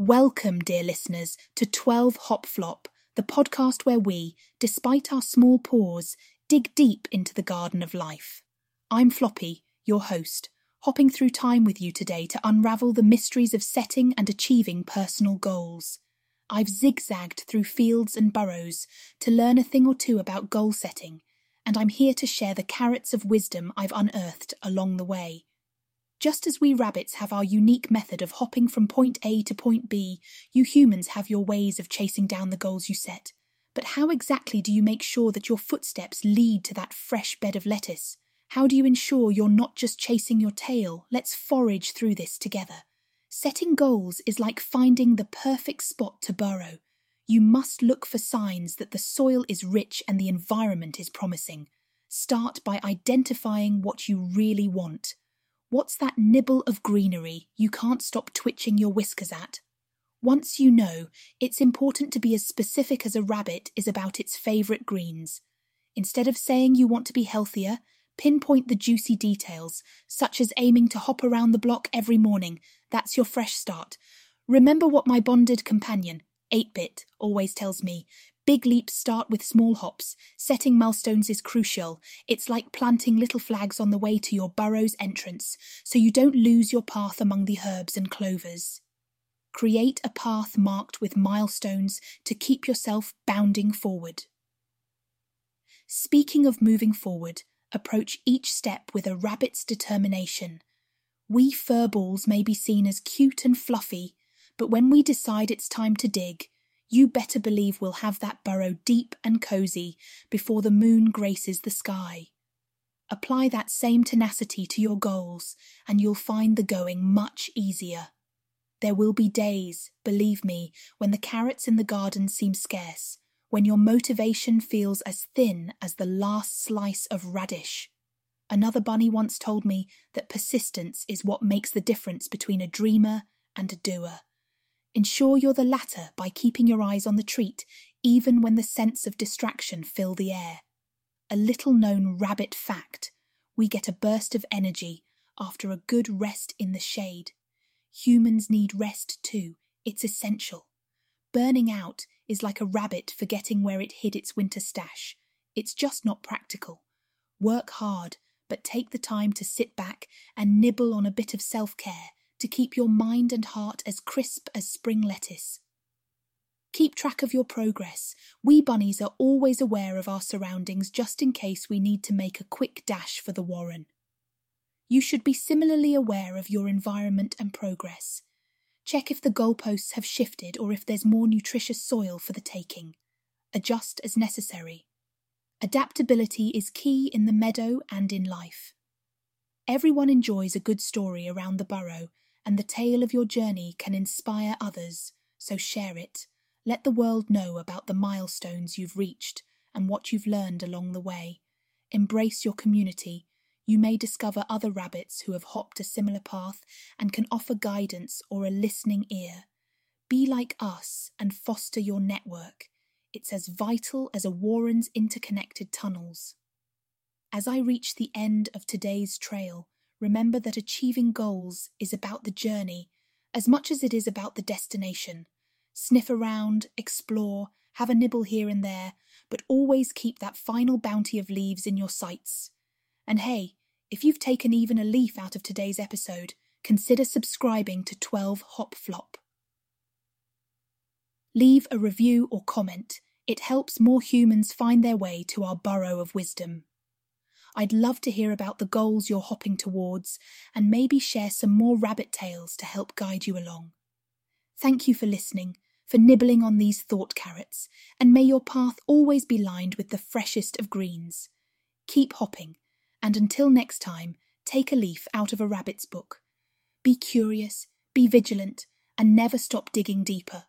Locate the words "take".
158.64-158.90, 264.44-264.70